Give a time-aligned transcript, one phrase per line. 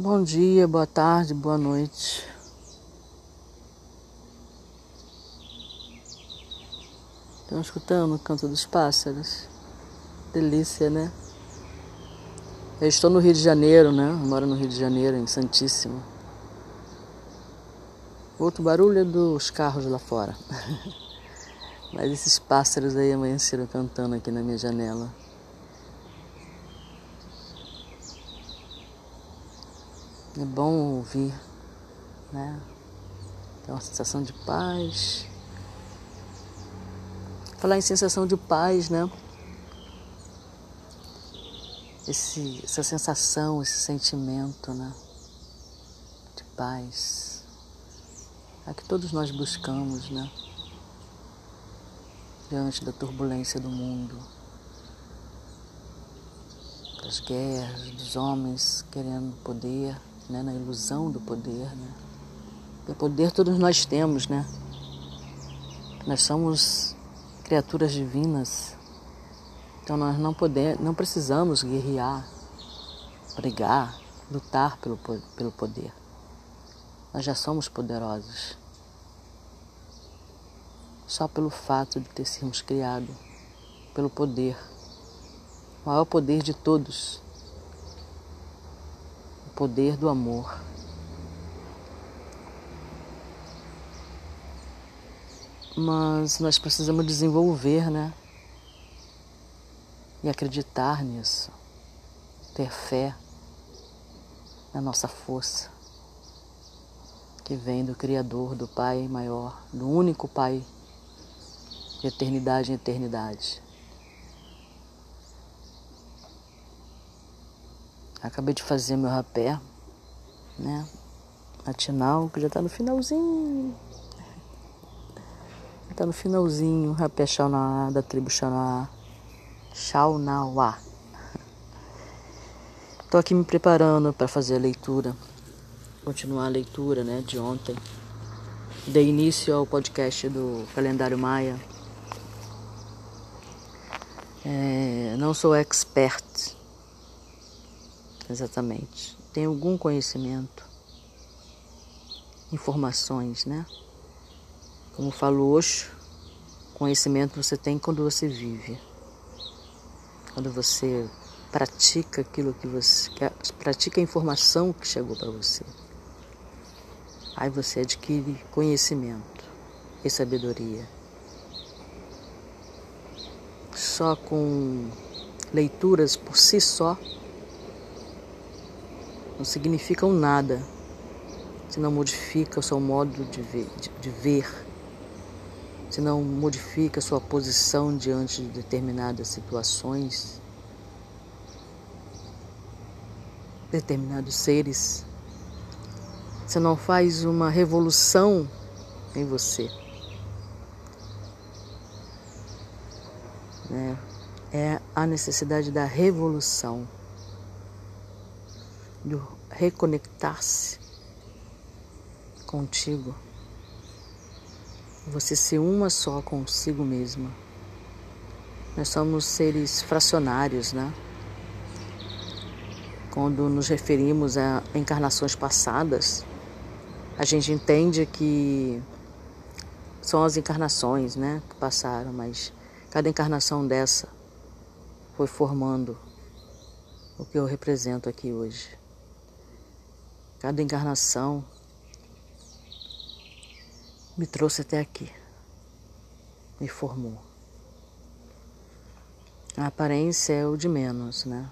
[0.00, 2.24] Bom dia, boa tarde, boa noite.
[7.42, 9.48] Estão escutando o canto dos pássaros?
[10.32, 11.10] Delícia, né?
[12.80, 14.08] Eu estou no Rio de Janeiro, né?
[14.08, 16.00] Eu moro no Rio de Janeiro, em Santíssimo.
[18.38, 20.36] Outro barulho é dos carros lá fora.
[21.92, 25.12] Mas esses pássaros aí amanheceram cantando aqui na minha janela.
[30.40, 31.34] É bom ouvir,
[32.32, 32.60] né?
[33.64, 35.26] Tem uma sensação de paz.
[37.56, 39.10] Falar em sensação de paz, né?
[42.06, 44.94] Esse, essa sensação, esse sentimento, né?
[46.36, 47.42] De paz.
[48.64, 50.30] É que todos nós buscamos, né?
[52.48, 54.16] Diante da turbulência do mundo,
[57.02, 61.74] das guerras, dos homens querendo poder né, na ilusão do poder.
[61.76, 61.94] Né?
[62.98, 64.46] Poder todos nós temos, né?
[66.06, 66.96] Nós somos
[67.44, 68.74] criaturas divinas.
[69.82, 70.34] Então nós não
[70.80, 72.26] não precisamos guerrear,
[73.36, 73.98] brigar,
[74.30, 74.98] lutar pelo,
[75.36, 75.92] pelo poder.
[77.12, 78.56] Nós já somos poderosos.
[81.06, 83.08] Só pelo fato de ter sido criado
[83.94, 84.56] pelo poder,
[85.84, 87.20] o maior poder de todos,
[89.58, 90.56] poder do amor.
[95.76, 98.14] Mas nós precisamos desenvolver, né?
[100.22, 101.50] E acreditar nisso.
[102.54, 103.16] Ter fé
[104.72, 105.70] na nossa força,
[107.42, 110.64] que vem do Criador, do Pai maior, do único Pai,
[112.00, 113.60] de eternidade em eternidade.
[118.20, 119.60] Acabei de fazer meu rapé,
[120.58, 120.88] né?
[121.64, 123.76] Matinal, que já tá no finalzinho.
[125.94, 128.88] Tá no finalzinho, rapé Xauná, da tribo Xauná.
[129.72, 130.78] Xaunauá.
[133.10, 135.16] Tô aqui me preparando para fazer a leitura.
[136.04, 137.76] Continuar a leitura, né, de ontem.
[138.86, 141.58] Dei início ao podcast do Calendário Maia.
[144.44, 146.57] É, não sou expert
[148.28, 149.16] exatamente.
[149.32, 150.64] Tem algum conhecimento,
[152.52, 153.64] informações, né?
[154.94, 155.90] Como falo hoje,
[156.74, 158.78] conhecimento você tem quando você vive.
[160.34, 161.08] Quando você
[161.50, 163.10] pratica aquilo que você
[163.58, 165.64] pratica a informação que chegou para você.
[167.36, 169.44] Aí você adquire conhecimento
[170.04, 170.88] e sabedoria.
[173.74, 174.90] Só com
[175.52, 176.96] leituras por si só
[179.38, 180.60] não significam nada
[181.68, 184.66] se não modifica o seu modo de ver, de, de ver,
[185.90, 190.40] se não modifica a sua posição diante de determinadas situações,
[193.70, 195.06] determinados seres,
[196.46, 198.48] se não faz uma revolução
[199.14, 199.70] em você.
[203.70, 203.98] Né?
[204.50, 206.88] É a necessidade da revolução
[209.04, 209.20] de
[209.50, 210.78] reconectar-se
[212.46, 213.14] contigo.
[215.08, 217.30] Você ser uma só consigo mesma.
[218.76, 220.92] Nós somos seres fracionários, né?
[223.10, 226.24] Quando nos referimos a encarnações passadas,
[227.18, 228.80] a gente entende que
[230.00, 232.52] são as encarnações, né, que passaram, mas
[232.90, 234.08] cada encarnação dessa
[235.16, 235.98] foi formando
[237.18, 238.77] o que eu represento aqui hoje.
[240.40, 241.44] Cada encarnação
[244.16, 245.12] me trouxe até aqui,
[246.60, 247.18] me formou.
[249.56, 251.50] A aparência é o de menos, né?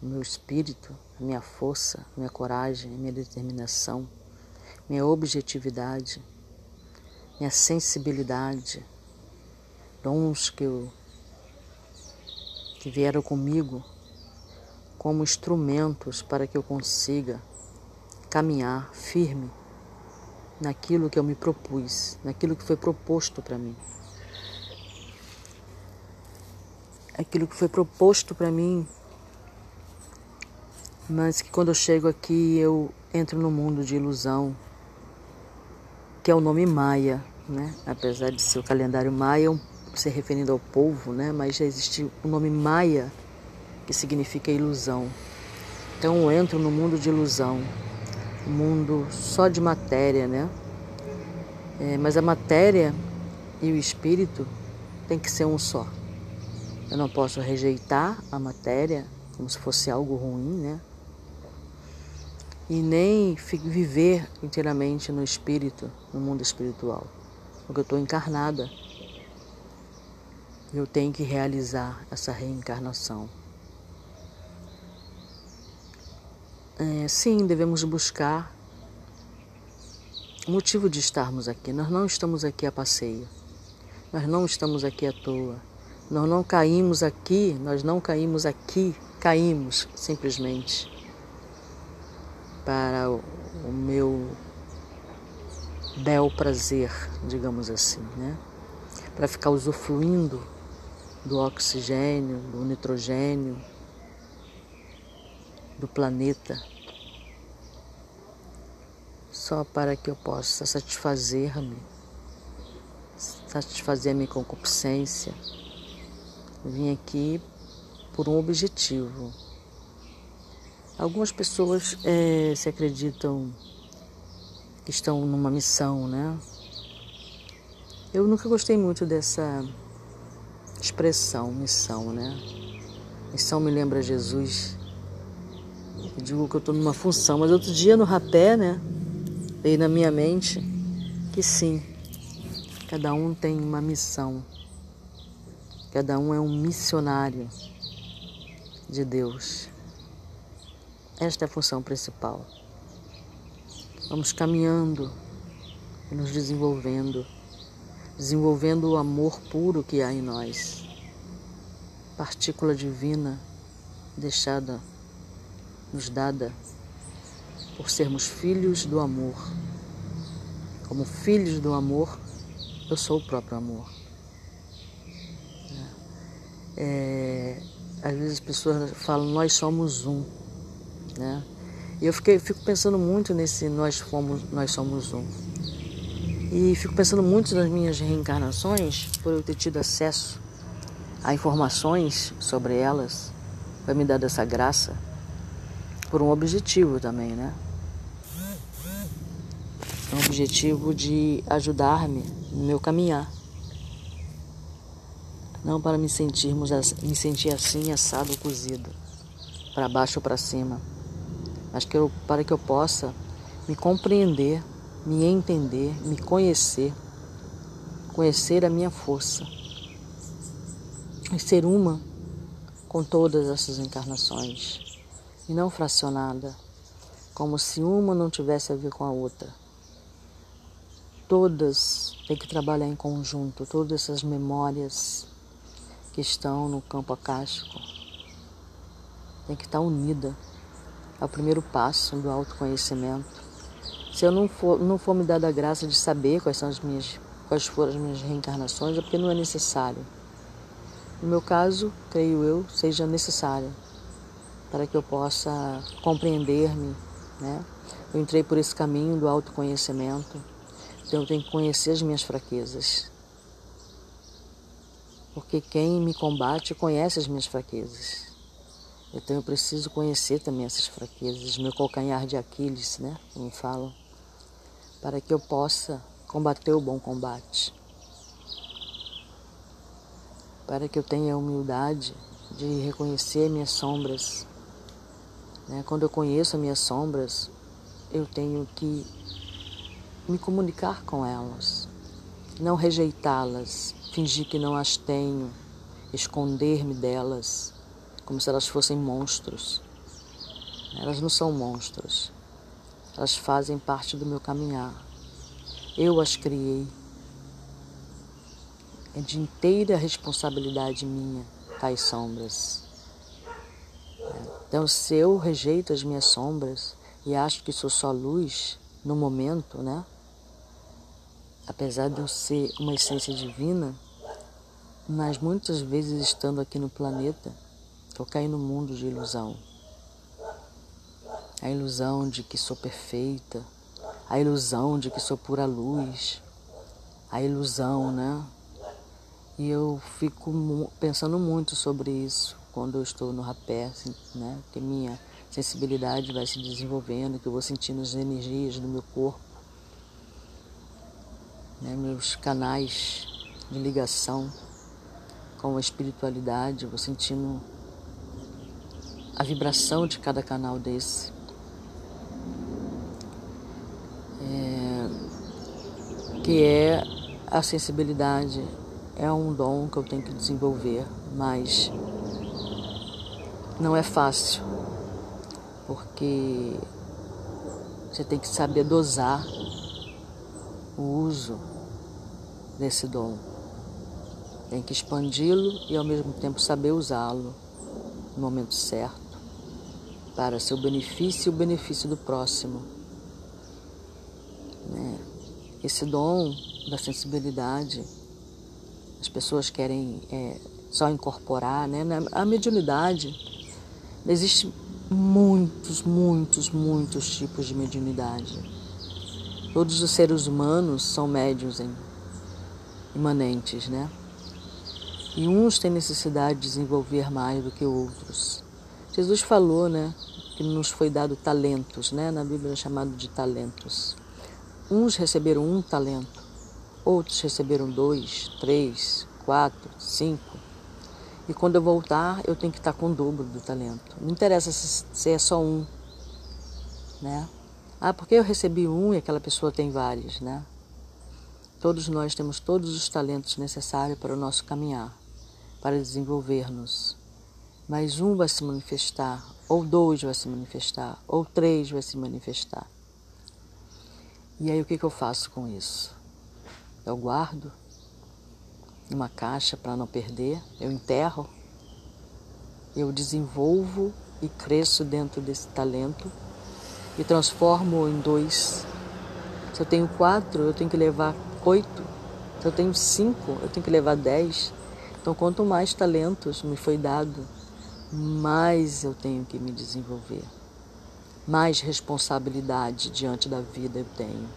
[0.00, 4.08] O meu espírito, a minha força, a minha coragem, a minha determinação,
[4.88, 6.22] minha objetividade,
[7.40, 8.86] minha sensibilidade,
[10.04, 10.88] dons que, eu,
[12.78, 13.84] que vieram comigo
[14.96, 17.42] como instrumentos para que eu consiga
[18.34, 19.48] caminhar firme
[20.60, 23.76] naquilo que eu me propus, naquilo que foi proposto para mim.
[27.16, 28.84] Aquilo que foi proposto para mim,
[31.08, 34.52] mas que quando eu chego aqui eu entro no mundo de ilusão,
[36.20, 37.72] que é o nome Maia, né?
[37.86, 39.56] Apesar de ser o calendário Maia,
[39.94, 41.30] se referindo ao povo, né?
[41.30, 43.12] Mas já existe o nome Maia,
[43.86, 45.08] que significa ilusão.
[46.00, 47.62] Então eu entro no mundo de ilusão,
[48.46, 50.48] mundo só de matéria, né?
[51.80, 52.94] É, mas a matéria
[53.60, 54.46] e o espírito
[55.08, 55.86] tem que ser um só.
[56.90, 59.06] Eu não posso rejeitar a matéria
[59.36, 60.80] como se fosse algo ruim, né?
[62.68, 67.06] E nem viver inteiramente no espírito, no mundo espiritual,
[67.66, 68.70] porque eu estou encarnada.
[70.72, 73.28] Eu tenho que realizar essa reencarnação.
[76.84, 78.54] É, sim, devemos buscar
[80.46, 81.72] o motivo de estarmos aqui.
[81.72, 83.26] Nós não estamos aqui a passeio.
[84.12, 85.56] Nós não estamos aqui à toa.
[86.10, 90.92] Nós não caímos aqui, nós não caímos aqui, caímos simplesmente
[92.66, 93.22] para o,
[93.72, 94.28] meu
[95.96, 96.90] bel prazer,
[97.26, 98.36] digamos assim, né?
[99.16, 100.42] Para ficar usufruindo
[101.24, 103.56] do oxigênio, do nitrogênio,
[105.78, 106.73] do planeta,
[109.44, 111.76] só para que eu possa satisfazer-me,
[113.46, 115.34] satisfazer a minha concupiscência.
[116.64, 117.38] Vim aqui
[118.14, 119.30] por um objetivo.
[120.96, 123.52] Algumas pessoas é, se acreditam
[124.82, 126.38] que estão numa missão, né?
[128.14, 129.62] Eu nunca gostei muito dessa
[130.80, 132.34] expressão, missão, né?
[133.30, 134.74] Missão me lembra Jesus.
[136.16, 138.80] Eu digo que eu estou numa função, mas outro dia no rapé, né?
[139.64, 140.60] Veio na minha mente
[141.32, 141.82] que sim,
[142.86, 144.44] cada um tem uma missão,
[145.90, 147.48] cada um é um missionário
[148.90, 149.70] de Deus.
[151.18, 152.44] Esta é a função principal.
[154.10, 155.10] Vamos caminhando
[156.12, 157.26] e nos desenvolvendo,
[158.18, 160.84] desenvolvendo o amor puro que há em nós,
[162.18, 163.40] partícula divina
[164.14, 164.78] deixada,
[165.90, 166.52] nos dada
[167.76, 169.34] por sermos filhos do amor.
[170.88, 172.18] Como filhos do amor,
[172.90, 173.88] eu sou o próprio amor.
[176.76, 177.60] É,
[178.02, 180.24] às vezes as pessoas falam, nós somos um.
[181.18, 181.42] Né?
[182.00, 185.24] E eu fiquei, fico pensando muito nesse nós, fomos, nós somos um.
[186.52, 190.40] E fico pensando muito nas minhas reencarnações, por eu ter tido acesso
[191.22, 193.32] a informações sobre elas,
[193.86, 194.94] vai me dar essa graça,
[196.10, 197.52] por um objetivo também, né?
[200.14, 202.22] Um objetivo de ajudar-me
[202.52, 203.28] no meu caminhar.
[205.64, 206.70] Não para me sentirmos
[207.02, 208.88] me sentir assim, assado, cozido,
[209.74, 210.80] para baixo ou para cima,
[211.72, 213.12] mas que eu, para que eu possa
[213.66, 214.62] me compreender,
[215.04, 216.94] me entender, me conhecer,
[218.12, 219.44] conhecer a minha força
[221.32, 222.00] e ser uma
[222.88, 225.00] com todas essas encarnações
[225.48, 226.54] e não fracionada,
[227.34, 229.63] como se uma não tivesse a ver com a outra.
[231.26, 235.26] Todas têm que trabalhar em conjunto, todas essas memórias
[236.12, 237.80] que estão no campo acástico
[239.46, 240.36] tem que estar unida.
[241.20, 243.26] É o primeiro passo do autoconhecimento.
[244.12, 246.80] Se eu não for, não for me dada a graça de saber quais são as
[246.80, 247.18] minhas,
[247.48, 250.04] quais foram as minhas reencarnações, é porque não é necessário.
[251.22, 253.72] No meu caso, creio eu, seja necessário
[254.70, 256.94] para que eu possa compreender-me,
[257.40, 257.64] né?
[258.12, 260.40] Eu entrei por esse caminho do autoconhecimento,
[261.06, 263.10] então eu tenho que conhecer as minhas fraquezas,
[265.34, 268.32] porque quem me combate conhece as minhas fraquezas.
[269.12, 273.16] Então eu preciso conhecer também essas fraquezas, meu calcanhar de Aquiles, né?
[273.32, 273.94] Como falam,
[275.00, 277.72] para que eu possa combater o bom combate.
[280.66, 282.12] Para que eu tenha a humildade
[282.56, 284.46] de reconhecer minhas sombras.
[285.68, 285.84] Né?
[285.86, 287.50] Quando eu conheço as minhas sombras,
[288.10, 289.06] eu tenho que
[290.26, 291.86] me comunicar com elas,
[292.58, 295.52] não rejeitá-las, fingir que não as tenho,
[296.12, 297.74] esconder-me delas,
[298.24, 299.82] como se elas fossem monstros.
[300.96, 302.32] Elas não são monstros,
[303.16, 304.94] elas fazem parte do meu caminhar.
[305.96, 306.86] Eu as criei.
[309.16, 311.44] É de inteira responsabilidade minha
[311.78, 312.82] tais sombras.
[314.66, 319.78] Então, se eu rejeito as minhas sombras e acho que sou só luz no momento,
[319.82, 320.04] né?
[321.66, 323.94] Apesar de eu ser uma essência divina,
[325.08, 327.50] mas muitas vezes estando aqui no planeta,
[328.18, 329.56] eu caí no mundo de ilusão.
[331.62, 333.62] A ilusão de que sou perfeita,
[334.28, 336.42] a ilusão de que sou pura luz,
[337.30, 338.44] a ilusão, né?
[339.58, 340.52] E eu fico
[341.00, 344.58] pensando muito sobre isso quando eu estou no rapé, assim, né?
[344.72, 345.18] Que minha
[345.50, 349.40] sensibilidade vai se desenvolvendo, que eu vou sentindo as energias do meu corpo,
[351.84, 353.28] né, meus canais
[353.70, 354.50] de ligação
[355.60, 357.60] com a espiritualidade, eu vou sentindo
[359.36, 361.30] a vibração de cada canal desse.
[364.40, 365.10] É,
[366.42, 367.02] que é
[367.46, 368.64] a sensibilidade,
[369.16, 371.92] é um dom que eu tenho que desenvolver, mas
[373.78, 374.62] não é fácil,
[375.86, 376.78] porque
[378.10, 379.44] você tem que saber dosar
[380.96, 381.73] o uso
[382.78, 383.36] desse dom.
[384.70, 387.54] Tem que expandi-lo e ao mesmo tempo saber usá-lo
[388.36, 389.24] no momento certo
[390.34, 392.82] para seu benefício e o benefício do próximo.
[394.90, 395.18] Né?
[395.82, 396.54] Esse dom
[396.90, 398.02] da sensibilidade,
[399.20, 400.56] as pessoas querem é,
[400.90, 402.04] só incorporar, né?
[402.32, 403.34] A mediunidade,
[404.26, 404.72] existe
[405.10, 408.58] muitos, muitos, muitos tipos de mediunidade.
[409.72, 411.80] Todos os seres humanos são médios
[413.14, 414.10] imanentes, né?
[415.36, 418.62] E uns têm necessidade de desenvolver mais do que outros.
[419.12, 420.14] Jesus falou, né,
[420.56, 422.30] que nos foi dado talentos, né?
[422.30, 424.16] Na Bíblia é chamado de talentos.
[424.90, 426.42] Uns receberam um talento,
[427.04, 430.58] outros receberam dois, três, quatro, cinco.
[431.48, 434.16] E quando eu voltar, eu tenho que estar com o dobro do talento.
[434.20, 435.84] Não interessa se é só um,
[437.20, 437.48] né?
[438.00, 440.62] Ah, porque eu recebi um e aquela pessoa tem vários, né?
[441.84, 445.14] Todos nós temos todos os talentos necessários para o nosso caminhar,
[445.82, 447.14] para desenvolver-nos
[447.86, 452.86] mas um vai se manifestar, ou dois vai se manifestar, ou três vai se manifestar.
[454.58, 456.16] E aí o que, que eu faço com isso?
[457.04, 457.70] Eu guardo
[459.10, 461.46] numa caixa para não perder, eu enterro,
[462.96, 464.10] eu desenvolvo
[464.40, 466.32] e cresço dentro desse talento
[467.18, 468.86] e transformo em dois.
[469.74, 471.34] Se eu tenho quatro, eu tenho que levar
[471.64, 472.02] oito.
[472.60, 474.72] Se eu tenho cinco, eu tenho que levar dez.
[475.20, 477.46] Então, quanto mais talentos me foi dado,
[478.12, 480.44] mais eu tenho que me desenvolver,
[481.46, 484.48] mais responsabilidade diante da vida eu tenho.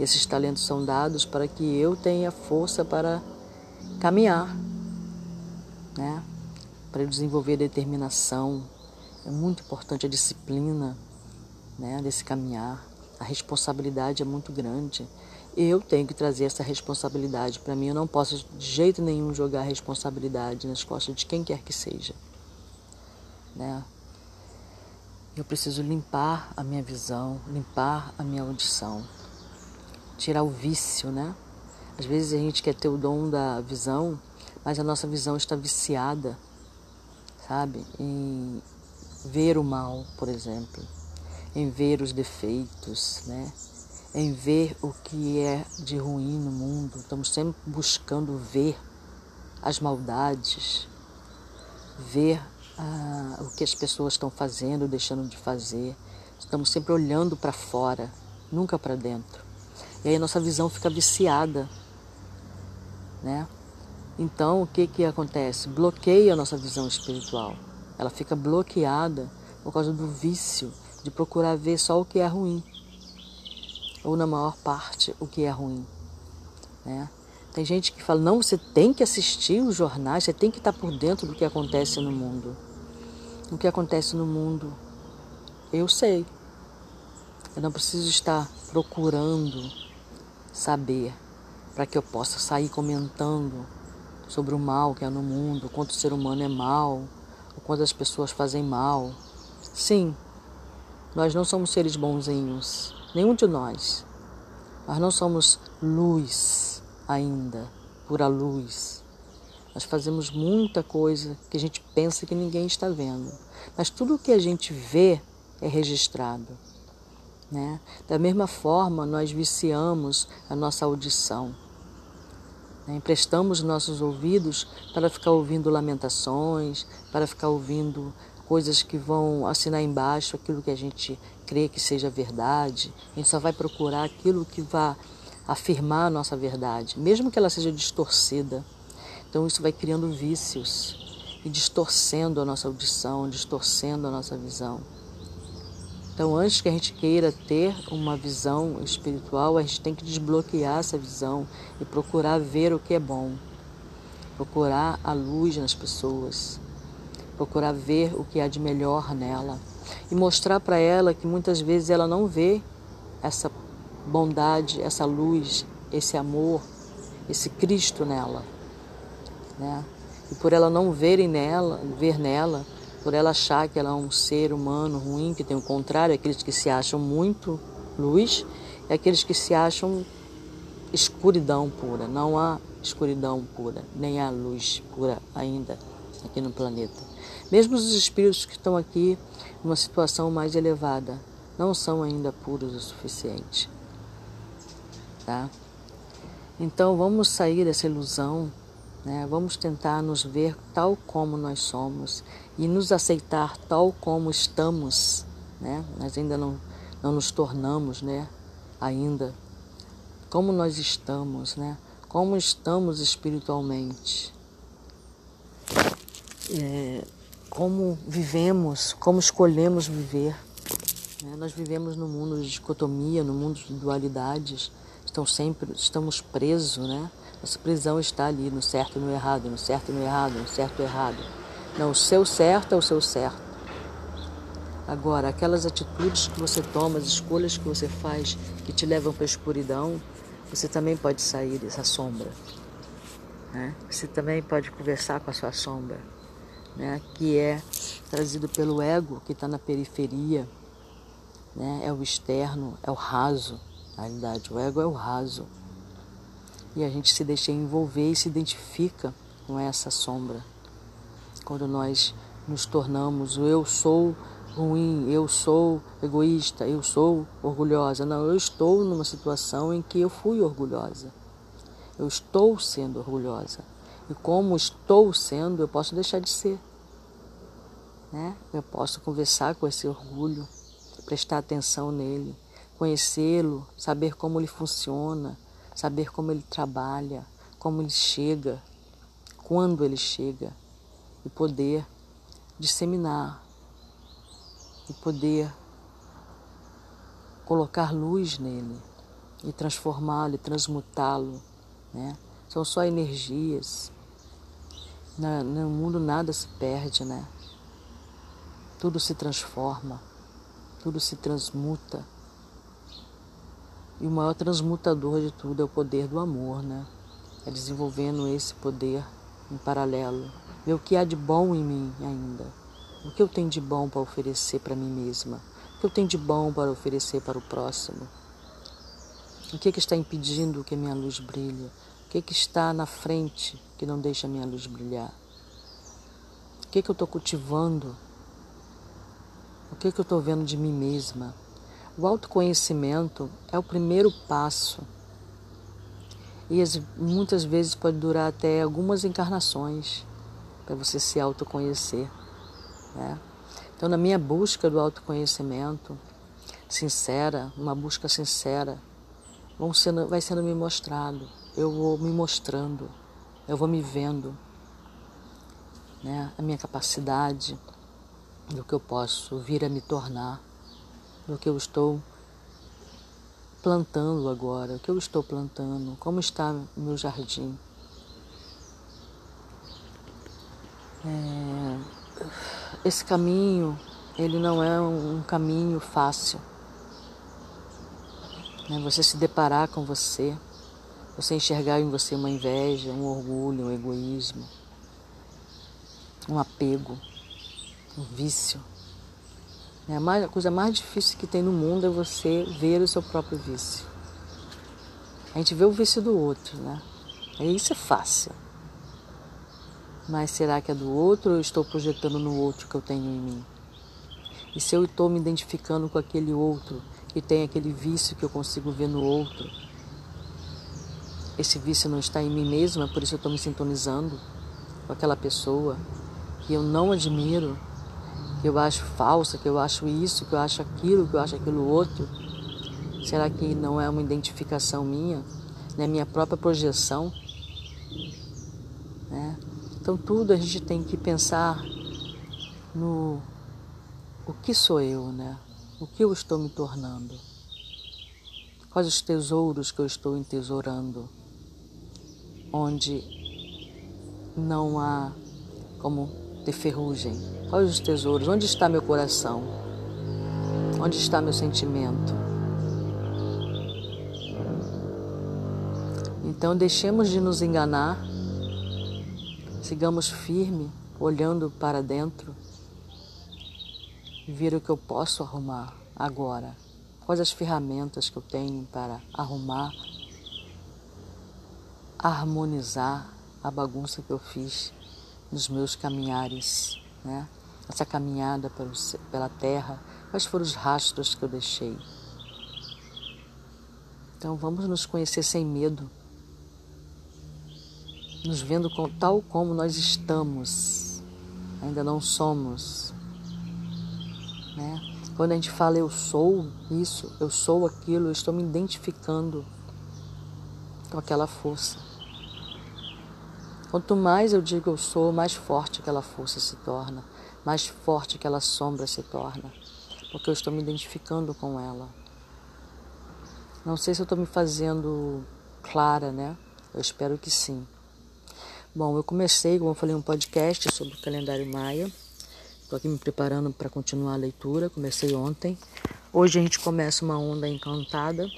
[0.00, 3.22] Esses talentos são dados para que eu tenha força para
[4.00, 4.56] caminhar,
[5.96, 6.22] né?
[6.90, 8.62] para desenvolver determinação.
[9.24, 10.96] É muito importante a disciplina
[11.78, 12.00] né?
[12.02, 12.84] desse caminhar.
[13.20, 15.06] A responsabilidade é muito grande.
[15.56, 17.88] Eu tenho que trazer essa responsabilidade para mim.
[17.88, 21.72] Eu não posso de jeito nenhum jogar a responsabilidade nas costas de quem quer que
[21.72, 22.14] seja.
[23.54, 23.84] Né?
[25.36, 29.02] Eu preciso limpar a minha visão, limpar a minha audição,
[30.18, 31.34] tirar o vício, né?
[31.98, 34.18] Às vezes a gente quer ter o dom da visão,
[34.64, 36.38] mas a nossa visão está viciada,
[37.46, 37.84] sabe?
[37.98, 38.62] Em
[39.24, 40.82] ver o mal, por exemplo,
[41.54, 43.52] em ver os defeitos, né?
[44.14, 46.98] Em ver o que é de ruim no mundo.
[46.98, 48.78] Estamos sempre buscando ver
[49.62, 50.86] as maldades,
[52.12, 52.42] ver
[52.76, 55.96] ah, o que as pessoas estão fazendo, deixando de fazer.
[56.38, 58.12] Estamos sempre olhando para fora,
[58.50, 59.42] nunca para dentro.
[60.04, 61.68] E aí a nossa visão fica viciada,
[63.22, 63.46] né?
[64.18, 65.68] Então, o que que acontece?
[65.68, 67.56] Bloqueia a nossa visão espiritual.
[67.98, 69.30] Ela fica bloqueada
[69.62, 70.70] por causa do vício
[71.02, 72.62] de procurar ver só o que é ruim
[74.04, 75.86] ou na maior parte o que é ruim.
[76.84, 77.08] Né?
[77.52, 80.72] Tem gente que fala, não, você tem que assistir os jornais, você tem que estar
[80.72, 82.56] por dentro do que acontece no mundo.
[83.50, 84.74] O que acontece no mundo,
[85.72, 86.24] eu sei.
[87.54, 89.70] Eu não preciso estar procurando
[90.52, 91.12] saber
[91.74, 93.66] para que eu possa sair comentando
[94.26, 97.02] sobre o mal que é no mundo, o quanto o ser humano é mal,
[97.54, 99.12] o quanto as pessoas fazem mal.
[99.74, 100.16] Sim,
[101.14, 104.04] nós não somos seres bonzinhos, nenhum de nós.
[104.86, 107.68] Nós não somos luz ainda,
[108.08, 109.02] pura luz.
[109.74, 113.32] Nós fazemos muita coisa que a gente pensa que ninguém está vendo.
[113.76, 115.20] Mas tudo o que a gente vê
[115.60, 116.48] é registrado.
[117.50, 117.80] Né?
[118.08, 121.54] Da mesma forma, nós viciamos a nossa audição.
[122.86, 122.96] Né?
[122.96, 128.12] Emprestamos nossos ouvidos para ficar ouvindo lamentações, para ficar ouvindo
[128.46, 131.18] coisas que vão assinar embaixo aquilo que a gente
[131.52, 132.90] crê que seja verdade.
[133.12, 134.96] A gente só vai procurar aquilo que vá
[135.46, 138.64] afirmar a nossa verdade, mesmo que ela seja distorcida.
[139.28, 140.96] Então isso vai criando vícios
[141.44, 144.80] e distorcendo a nossa audição, distorcendo a nossa visão.
[146.14, 150.78] Então, antes que a gente queira ter uma visão espiritual, a gente tem que desbloquear
[150.78, 151.46] essa visão
[151.80, 153.32] e procurar ver o que é bom,
[154.36, 156.60] procurar a luz nas pessoas,
[157.36, 159.58] procurar ver o que há de melhor nela
[160.10, 162.60] e mostrar para ela que muitas vezes ela não vê
[163.22, 163.50] essa
[164.06, 166.60] bondade, essa luz, esse amor,
[167.28, 168.42] esse Cristo nela,
[169.58, 169.84] né?
[170.30, 172.64] E por ela não verem nela, ver nela,
[173.02, 176.42] por ela achar que ela é um ser humano ruim, que tem o contrário, aqueles
[176.42, 177.60] que se acham muito
[177.98, 178.46] luz
[178.88, 180.04] e aqueles que se acham
[180.92, 182.06] escuridão pura.
[182.06, 185.78] Não há escuridão pura, nem há luz pura ainda
[186.24, 187.11] aqui no planeta.
[187.52, 189.18] Mesmo os espíritos que estão aqui
[189.62, 191.20] numa situação mais elevada
[191.58, 193.68] não são ainda puros o suficiente.
[195.26, 195.50] Tá?
[196.58, 198.50] Então vamos sair dessa ilusão,
[199.04, 199.26] né?
[199.28, 202.24] vamos tentar nos ver tal como nós somos
[202.56, 205.26] e nos aceitar tal como estamos.
[205.60, 205.84] Né?
[205.98, 206.58] Nós ainda não,
[207.02, 208.26] não nos tornamos né?
[208.80, 209.34] ainda.
[210.30, 211.76] Como nós estamos, né?
[212.08, 214.32] como estamos espiritualmente.
[216.50, 217.04] É,
[217.54, 220.34] como vivemos, como escolhemos viver.
[221.22, 221.36] Né?
[221.36, 224.72] Nós vivemos no mundo de dicotomia, no mundo de dualidades,
[225.04, 227.10] estão sempre, estamos presos, né?
[227.42, 230.48] Nossa prisão está ali, no certo e no errado, no certo e no errado, no
[230.48, 231.18] certo e errado.
[231.78, 233.42] Não, o seu certo é o seu certo.
[234.88, 239.24] Agora, aquelas atitudes que você toma, as escolhas que você faz que te levam para
[239.24, 240.00] a escuridão,
[240.48, 242.30] você também pode sair dessa sombra.
[243.52, 243.74] Né?
[243.90, 246.00] Você também pode conversar com a sua sombra
[246.76, 247.62] né, que é
[248.10, 250.48] trazido pelo ego que está na periferia,
[251.54, 253.60] né, é o externo, é o raso,
[253.96, 255.46] na realidade, o ego é o raso.
[256.74, 259.14] E a gente se deixa envolver e se identifica
[259.46, 260.42] com essa sombra.
[261.44, 262.14] Quando nós
[262.48, 264.16] nos tornamos o eu sou
[264.54, 268.04] ruim, eu sou egoísta, eu sou orgulhosa.
[268.04, 271.12] Não, eu estou numa situação em que eu fui orgulhosa.
[271.98, 273.60] Eu estou sendo orgulhosa.
[274.12, 276.60] E como estou sendo, eu posso deixar de ser.
[278.12, 278.36] Né?
[278.52, 280.46] Eu posso conversar com esse orgulho,
[281.06, 282.36] prestar atenção nele,
[282.76, 285.38] conhecê-lo, saber como ele funciona,
[285.74, 287.24] saber como ele trabalha,
[287.58, 288.62] como ele chega,
[289.44, 290.54] quando ele chega,
[291.24, 291.86] e poder
[292.58, 293.42] disseminar,
[294.90, 295.50] e poder
[297.46, 298.76] colocar luz nele,
[299.42, 301.40] e transformá-lo, e transmutá-lo.
[301.94, 302.14] Né?
[302.46, 303.90] São só energias,
[305.18, 307.26] no mundo nada se perde, né?
[308.78, 310.00] Tudo se transforma,
[310.82, 312.04] tudo se transmuta.
[314.00, 316.86] E o maior transmutador de tudo é o poder do amor, né?
[317.46, 319.04] É desenvolvendo esse poder
[319.50, 320.30] em paralelo.
[320.64, 322.46] Ver o que há de bom em mim ainda.
[323.04, 325.40] O que eu tenho de bom para oferecer para mim mesma.
[325.76, 328.08] O que eu tenho de bom para oferecer para o próximo.
[329.52, 331.70] O que, é que está impedindo que a minha luz brilhe?
[332.06, 335.12] O que, é que está na frente que não deixa a minha luz brilhar?
[336.64, 337.96] O que, que eu estou cultivando?
[339.72, 341.34] O que, que eu estou vendo de mim mesma?
[341.98, 344.82] O autoconhecimento é o primeiro passo.
[346.48, 346.62] E
[346.96, 350.06] muitas vezes pode durar até algumas encarnações
[350.64, 352.08] para você se autoconhecer.
[352.94, 353.18] Né?
[353.76, 355.98] Então, na minha busca do autoconhecimento
[356.68, 358.78] sincera, uma busca sincera,
[359.58, 361.28] vão sendo, vai sendo me mostrado.
[361.56, 363.01] Eu vou me mostrando
[363.48, 364.36] eu vou me vendo,
[366.02, 366.32] né?
[366.38, 367.58] A minha capacidade,
[368.48, 370.40] do que eu posso vir a me tornar,
[371.26, 372.00] do que eu estou
[373.62, 377.56] plantando agora, o que eu estou plantando, como está meu jardim.
[381.04, 381.78] É,
[382.84, 383.78] esse caminho,
[384.18, 386.40] ele não é um caminho fácil.
[388.68, 388.78] Né?
[388.80, 390.36] Você se deparar com você
[391.16, 394.46] você enxergar em você uma inveja, um orgulho, um egoísmo,
[396.28, 396.98] um apego,
[397.98, 398.60] um vício.
[399.88, 403.36] É a coisa mais difícil que tem no mundo é você ver o seu próprio
[403.36, 403.84] vício.
[405.34, 406.80] A gente vê o vício do outro, né?
[407.40, 408.32] Isso é fácil.
[410.08, 413.04] Mas será que é do outro ou eu estou projetando no outro que eu tenho
[413.04, 413.44] em mim?
[414.54, 418.28] E se eu estou me identificando com aquele outro que tem aquele vício que eu
[418.28, 419.50] consigo ver no outro,
[421.38, 424.18] esse vício não está em mim mesma, por isso eu estou me sintonizando
[424.86, 425.76] com aquela pessoa
[426.46, 427.58] que eu não admiro,
[428.40, 431.36] que eu acho falsa, que eu acho isso, que eu acho aquilo, que eu acho
[431.36, 432.08] aquilo outro.
[433.04, 435.24] Será que não é uma identificação minha,
[435.76, 435.86] né?
[435.86, 437.12] minha própria projeção?
[439.10, 439.36] Né?
[439.80, 441.62] Então tudo a gente tem que pensar
[442.74, 443.20] no
[444.26, 445.36] o que sou eu, né?
[445.80, 447.18] O que eu estou me tornando?
[448.70, 451.08] Quais os tesouros que eu estou entesourando?
[452.52, 453.02] Onde
[454.36, 455.12] não há
[455.78, 456.08] como
[456.44, 457.14] ter ferrugem?
[457.48, 458.28] Quais os tesouros?
[458.28, 459.42] Onde está meu coração?
[460.80, 462.12] Onde está meu sentimento?
[466.24, 467.96] Então deixemos de nos enganar,
[469.62, 472.34] sigamos firme, olhando para dentro
[474.26, 476.56] e ver o que eu posso arrumar agora.
[477.04, 479.72] Quais as ferramentas que eu tenho para arrumar,
[482.02, 483.06] harmonizar
[483.42, 484.72] a bagunça que eu fiz
[485.30, 487.28] nos meus caminhares, né?
[487.68, 488.50] Essa caminhada
[489.10, 491.78] pela terra, quais foram os rastros que eu deixei?
[494.18, 495.88] Então vamos nos conhecer sem medo,
[498.24, 501.02] nos vendo tal como nós estamos,
[501.62, 502.92] ainda não somos,
[504.56, 504.80] né?
[505.16, 509.44] Quando a gente fala eu sou isso, eu sou aquilo, eu estou me identificando
[510.90, 511.91] com aquela força.
[513.72, 517.02] Quanto mais eu digo eu sou, mais forte aquela força se torna,
[517.42, 519.50] mais forte aquela sombra se torna,
[520.10, 521.88] porque eu estou me identificando com ela.
[523.64, 525.24] Não sei se eu estou me fazendo
[525.62, 526.36] clara, né?
[526.74, 527.66] Eu espero que sim.
[528.74, 531.90] Bom, eu comecei, como eu falei, um podcast sobre o calendário maia.
[532.62, 535.56] Estou aqui me preparando para continuar a leitura, comecei ontem.
[536.12, 538.30] Hoje a gente começa uma onda encantada.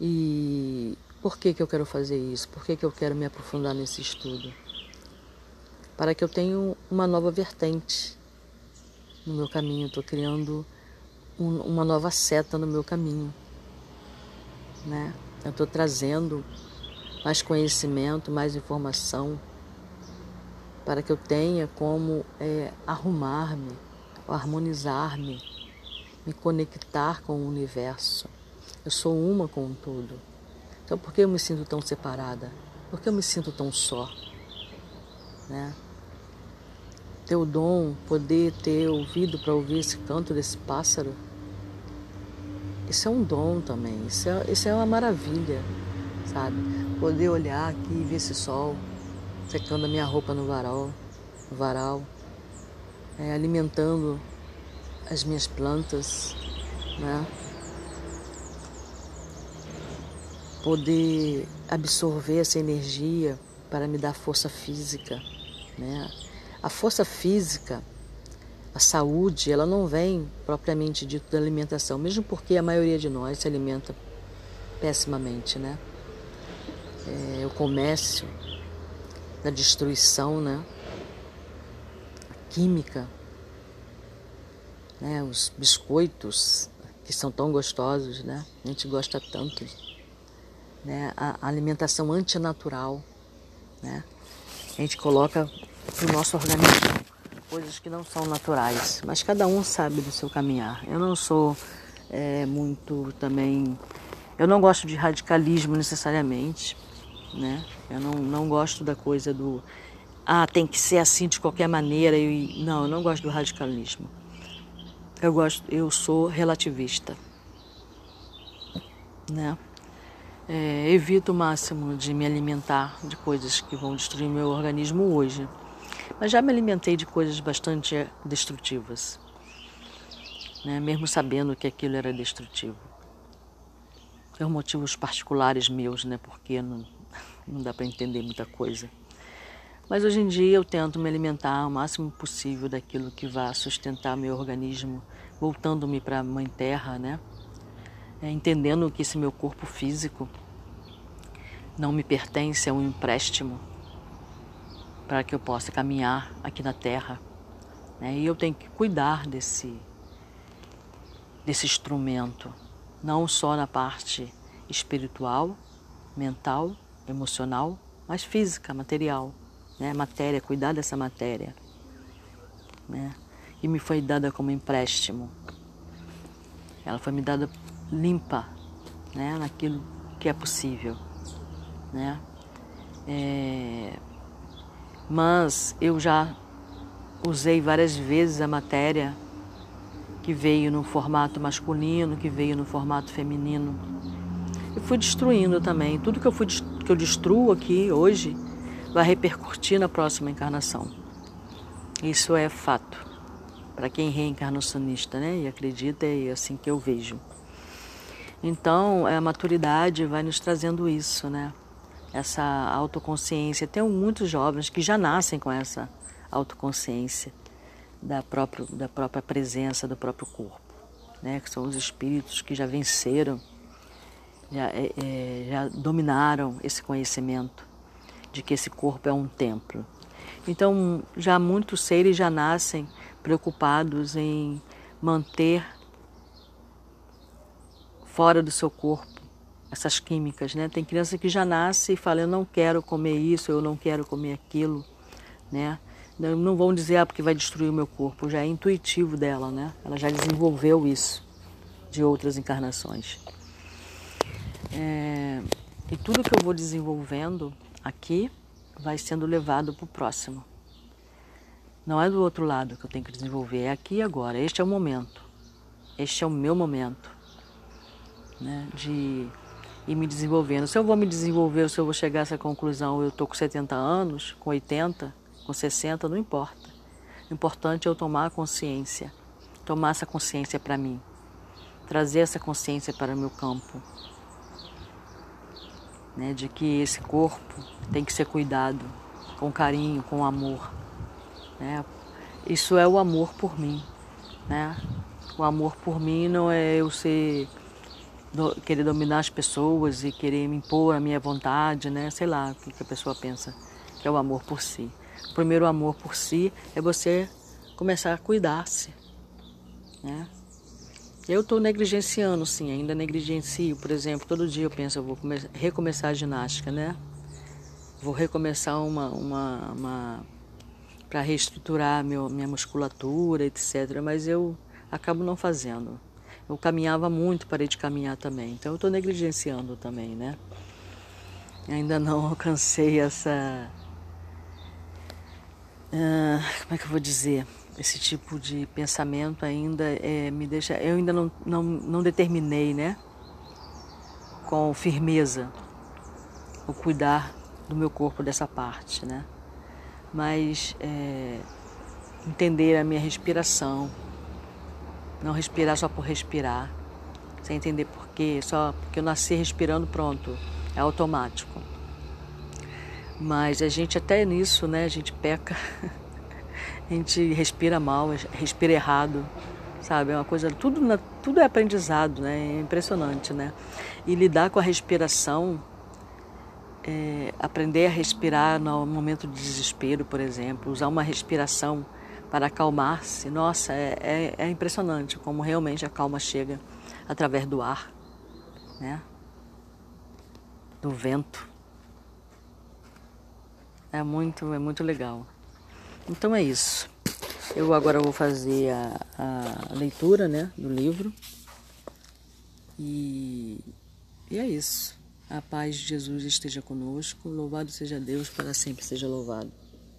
[0.00, 2.48] E por que, que eu quero fazer isso?
[2.48, 4.52] Por que, que eu quero me aprofundar nesse estudo?
[5.96, 6.56] Para que eu tenha
[6.90, 8.18] uma nova vertente
[9.26, 9.86] no meu caminho.
[9.86, 10.64] Estou criando
[11.38, 13.32] um, uma nova seta no meu caminho.
[14.86, 15.12] Né?
[15.44, 16.42] Eu estou trazendo
[17.22, 19.38] mais conhecimento, mais informação
[20.86, 23.72] para que eu tenha como é, arrumar-me,
[24.26, 25.38] harmonizar-me,
[26.26, 28.26] me conectar com o universo.
[28.84, 30.29] Eu sou uma com tudo.
[30.90, 32.50] Então, por que eu me sinto tão separada?
[32.90, 34.10] Por que eu me sinto tão só?
[35.48, 35.72] Né?
[37.24, 41.14] Ter o dom, poder ter ouvido para ouvir esse canto desse pássaro,
[42.88, 45.62] isso é um dom também, isso é, isso é uma maravilha,
[46.26, 46.56] sabe?
[46.98, 48.74] Poder olhar aqui e ver esse sol,
[49.48, 50.90] secando a minha roupa no varal,
[51.48, 52.02] no varal
[53.16, 54.20] é, alimentando
[55.08, 56.34] as minhas plantas,
[56.98, 57.24] né?
[60.62, 63.38] Poder absorver essa energia
[63.70, 65.22] para me dar força física,
[65.78, 66.10] né?
[66.62, 67.82] A força física,
[68.74, 73.38] a saúde, ela não vem propriamente dito da alimentação, mesmo porque a maioria de nós
[73.38, 73.94] se alimenta
[74.80, 75.78] pessimamente, né?
[77.06, 78.28] É, o comércio
[79.42, 80.62] da destruição, né?
[82.30, 83.08] A química,
[85.00, 85.22] né?
[85.22, 86.68] Os biscoitos
[87.04, 88.44] que são tão gostosos, né?
[88.64, 89.64] A gente gosta tanto,
[90.84, 91.12] né?
[91.16, 93.02] A alimentação antinatural,
[93.82, 94.04] né?
[94.78, 95.50] A gente coloca
[95.96, 97.00] para o nosso organismo
[97.48, 100.84] coisas que não são naturais, mas cada um sabe do seu caminhar.
[100.86, 101.56] Eu não sou
[102.08, 103.76] é, muito também,
[104.38, 106.76] eu não gosto de radicalismo necessariamente,
[107.34, 107.64] né?
[107.90, 109.62] Eu não, não gosto da coisa do
[110.24, 112.16] ah, tem que ser assim de qualquer maneira.
[112.16, 114.08] Eu, não, eu não gosto do radicalismo.
[115.20, 117.16] Eu gosto, eu sou relativista,
[119.30, 119.58] né?
[120.52, 125.48] É, evito o máximo de me alimentar de coisas que vão destruir meu organismo hoje.
[126.18, 129.20] Mas já me alimentei de coisas bastante destrutivas,
[130.64, 130.80] né?
[130.80, 132.76] mesmo sabendo que aquilo era destrutivo.
[134.36, 136.18] Por motivos particulares meus, né?
[136.18, 136.84] Porque não,
[137.46, 138.90] não dá para entender muita coisa.
[139.88, 144.16] Mas hoje em dia eu tento me alimentar o máximo possível daquilo que vai sustentar
[144.16, 145.00] meu organismo,
[145.40, 147.20] voltando-me para a Mãe Terra, né?
[148.20, 150.28] É, entendendo que esse meu corpo físico
[151.80, 153.58] não me pertence, é um empréstimo
[155.08, 157.18] para que eu possa caminhar aqui na Terra.
[157.98, 158.18] Né?
[158.18, 159.74] E eu tenho que cuidar desse,
[161.44, 162.52] desse instrumento,
[163.02, 164.32] não só na parte
[164.68, 165.56] espiritual,
[166.14, 166.76] mental,
[167.08, 169.32] emocional, mas física, material,
[169.78, 169.94] né?
[169.94, 171.54] Matéria, cuidar dessa matéria,
[172.86, 173.14] né?
[173.62, 175.30] E me foi dada como empréstimo.
[176.84, 177.48] Ela foi me dada
[177.90, 178.48] limpa,
[179.14, 179.38] né?
[179.38, 179.82] Naquilo
[180.18, 180.96] que é possível,
[181.92, 182.18] né?
[183.06, 183.92] É...
[185.08, 186.34] Mas eu já
[187.26, 189.14] usei várias vezes a matéria
[190.22, 193.74] que veio no formato masculino, que veio no formato feminino.
[194.76, 195.98] E fui destruindo também.
[195.98, 198.36] Tudo que eu fui que eu destruo aqui hoje
[198.92, 200.88] vai repercutir na próxima encarnação.
[202.02, 202.98] Isso é fato.
[203.74, 205.38] Para quem reencarnacionista, né?
[205.38, 207.18] E acredita, é assim que eu vejo.
[208.42, 211.52] Então, a maturidade vai nos trazendo isso, né?
[212.12, 213.66] Essa autoconsciência.
[213.66, 215.88] Tem muitos jovens que já nascem com essa
[216.30, 217.32] autoconsciência
[218.02, 220.60] da própria, da própria presença do próprio corpo,
[221.22, 221.40] né?
[221.40, 223.40] que são os espíritos que já venceram,
[224.50, 227.66] já, é, é, já dominaram esse conhecimento
[228.32, 229.84] de que esse corpo é um templo.
[230.48, 232.88] Então, já muitos seres já nascem
[233.22, 234.60] preocupados em
[235.00, 235.64] manter
[238.06, 239.19] fora do seu corpo
[239.70, 240.68] essas químicas, né?
[240.68, 244.04] Tem criança que já nasce e fala eu não quero comer isso, eu não quero
[244.04, 244.84] comer aquilo,
[245.50, 245.78] né?
[246.18, 249.72] Não vão dizer ah, porque vai destruir o meu corpo, já é intuitivo dela, né?
[249.84, 251.26] Ela já desenvolveu isso
[251.90, 253.18] de outras encarnações.
[254.72, 255.42] É,
[255.90, 257.52] e tudo que eu vou desenvolvendo
[257.82, 258.30] aqui
[258.78, 260.44] vai sendo levado para o próximo.
[261.86, 264.38] Não é do outro lado que eu tenho que desenvolver, é aqui e agora.
[264.38, 265.24] Este é o momento.
[265.98, 267.10] Este é o meu momento
[268.40, 269.28] né, de
[269.86, 270.66] ir me desenvolvendo.
[270.66, 273.34] Se eu vou me desenvolver, se eu vou chegar a essa conclusão, eu estou com
[273.34, 275.14] 70 anos, com 80,
[275.46, 276.70] com 60, não importa.
[277.30, 279.12] O importante é eu tomar a consciência,
[279.64, 281.00] tomar essa consciência para mim,
[281.88, 283.80] trazer essa consciência para o meu campo,
[286.16, 288.84] né, de que esse corpo tem que ser cuidado
[289.38, 290.70] com carinho, com amor.
[291.58, 291.84] Né?
[292.46, 293.82] Isso é o amor por mim.
[294.48, 294.76] Né?
[295.38, 297.48] O amor por mim não é eu ser
[298.32, 302.10] do, querer dominar as pessoas e querer me impor a minha vontade, né?
[302.10, 303.54] Sei lá o que, a pessoa pensa
[304.00, 304.90] que é o amor por si.
[305.30, 307.28] O primeiro amor por si é você
[307.76, 308.90] começar a cuidar-se,
[310.02, 310.28] né?
[311.28, 313.76] Eu estou negligenciando, sim, ainda negligencio.
[313.76, 315.18] Por exemplo, todo dia eu penso, eu vou
[315.52, 316.96] recomeçar a ginástica, né?
[318.02, 320.26] Vou recomeçar uma, uma, uma
[321.08, 324.00] para reestruturar meu, minha musculatura, etc.
[324.02, 324.56] Mas eu
[324.90, 326.00] acabo não fazendo.
[326.50, 328.52] Eu caminhava muito, parei de caminhar também.
[328.52, 330.36] Então eu estou negligenciando também, né?
[331.68, 333.70] Ainda não alcancei essa.
[335.92, 337.46] Uh, como é que eu vou dizer?
[337.80, 340.74] esse tipo de pensamento ainda é, me deixa.
[340.74, 342.94] Eu ainda não, não, não determinei, né?
[344.46, 345.50] Com firmeza
[346.66, 347.34] o cuidar
[347.68, 349.24] do meu corpo dessa parte, né?
[350.12, 351.40] Mas é,
[352.26, 353.90] entender a minha respiração,
[355.22, 356.70] não respirar só por respirar,
[357.42, 360.36] sem entender por quê, só porque eu nasci respirando, pronto,
[360.74, 361.60] é automático.
[363.20, 364.84] Mas a gente até nisso, né?
[364.84, 365.54] A gente peca.
[366.90, 369.26] a gente respira mal, respira errado,
[369.82, 370.12] sabe?
[370.12, 372.56] É uma coisa, tudo, tudo é aprendizado, né?
[372.56, 373.52] É impressionante, né?
[374.06, 375.60] E lidar com a respiração,
[376.82, 381.84] é, aprender a respirar no momento de desespero, por exemplo, usar uma respiração
[382.30, 386.60] para acalmar-se, nossa, é, é, é impressionante como realmente a calma chega
[387.08, 387.92] através do ar,
[388.80, 389.02] né?
[390.80, 391.48] Do vento.
[393.92, 395.26] É muito, é muito legal.
[396.08, 396.88] Então é isso.
[397.56, 401.12] Eu agora vou fazer a, a leitura né, do livro.
[402.78, 403.58] E,
[404.30, 404.96] e é isso.
[405.28, 407.28] A paz de Jesus esteja conosco.
[407.28, 409.52] Louvado seja Deus, para sempre seja louvado.